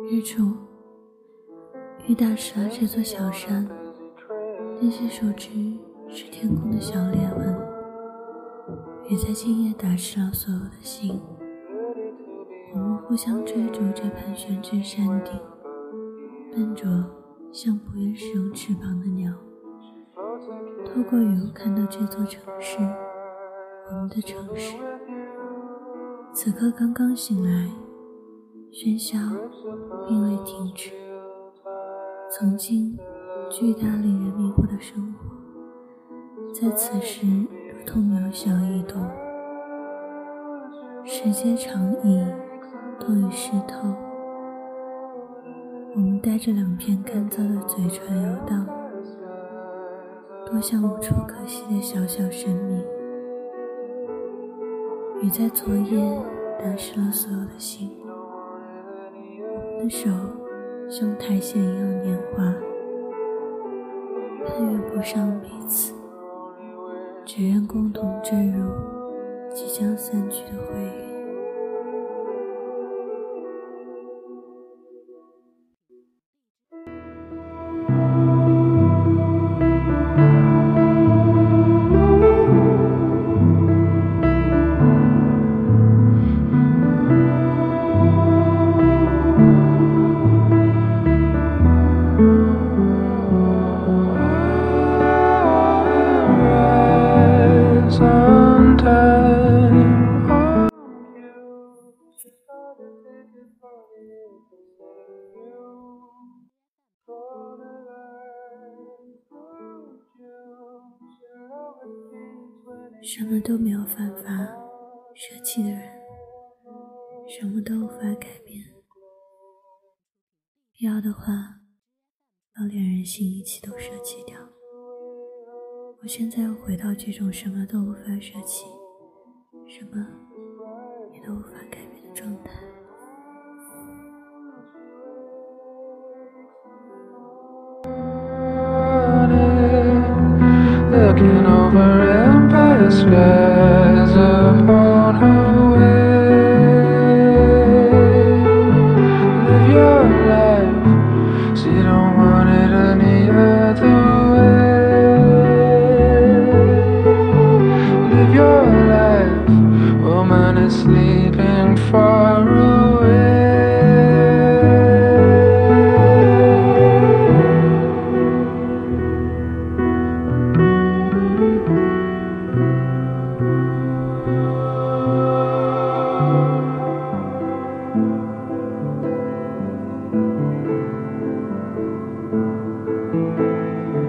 [0.00, 0.52] 日出，
[2.06, 3.68] 雨打湿了这座小山，
[4.80, 5.76] 那些树枝
[6.08, 7.58] 是天空的小裂纹。
[9.08, 11.20] 雨在今夜打湿了所有的心，
[12.72, 15.32] 我们互相追逐着盘旋至山顶，
[16.52, 16.88] 笨拙
[17.50, 19.32] 像不愿使用翅膀的鸟。
[20.86, 22.78] 透过雨，看到这座城市，
[23.90, 24.76] 我们的城市。
[26.32, 27.68] 此刻刚刚醒来。
[28.70, 29.18] 喧嚣
[30.06, 30.92] 并未停止，
[32.30, 32.96] 曾经
[33.50, 39.02] 巨大令人迷惑的生活，在此时如同渺小一动。
[41.04, 42.24] 时间长椅
[43.00, 43.88] 都已湿透，
[45.94, 48.66] 我们带着两片干燥的嘴唇游荡，
[50.44, 52.84] 多像无处可栖的小小生命。
[55.22, 56.22] 雨在昨夜
[56.62, 57.90] 打湿了所有的心。
[59.78, 60.10] 的手
[60.88, 62.42] 像苔藓一样年华，
[64.44, 65.94] 攀越不上彼此，
[67.24, 68.64] 只愿共同坠入
[69.54, 71.17] 即将散去的回忆。
[113.00, 114.30] 什么都没有办法
[115.14, 115.80] 舍弃的人，
[117.28, 118.62] 什么都无法改变。
[120.80, 121.24] 要的话，
[122.58, 124.36] 要连人心一起都舍弃掉。
[126.02, 128.66] 我现在又回到这种什么都无法舍弃，
[129.68, 130.06] 什么
[131.14, 132.50] 也都无法改变的状态。
[142.90, 143.77] sky.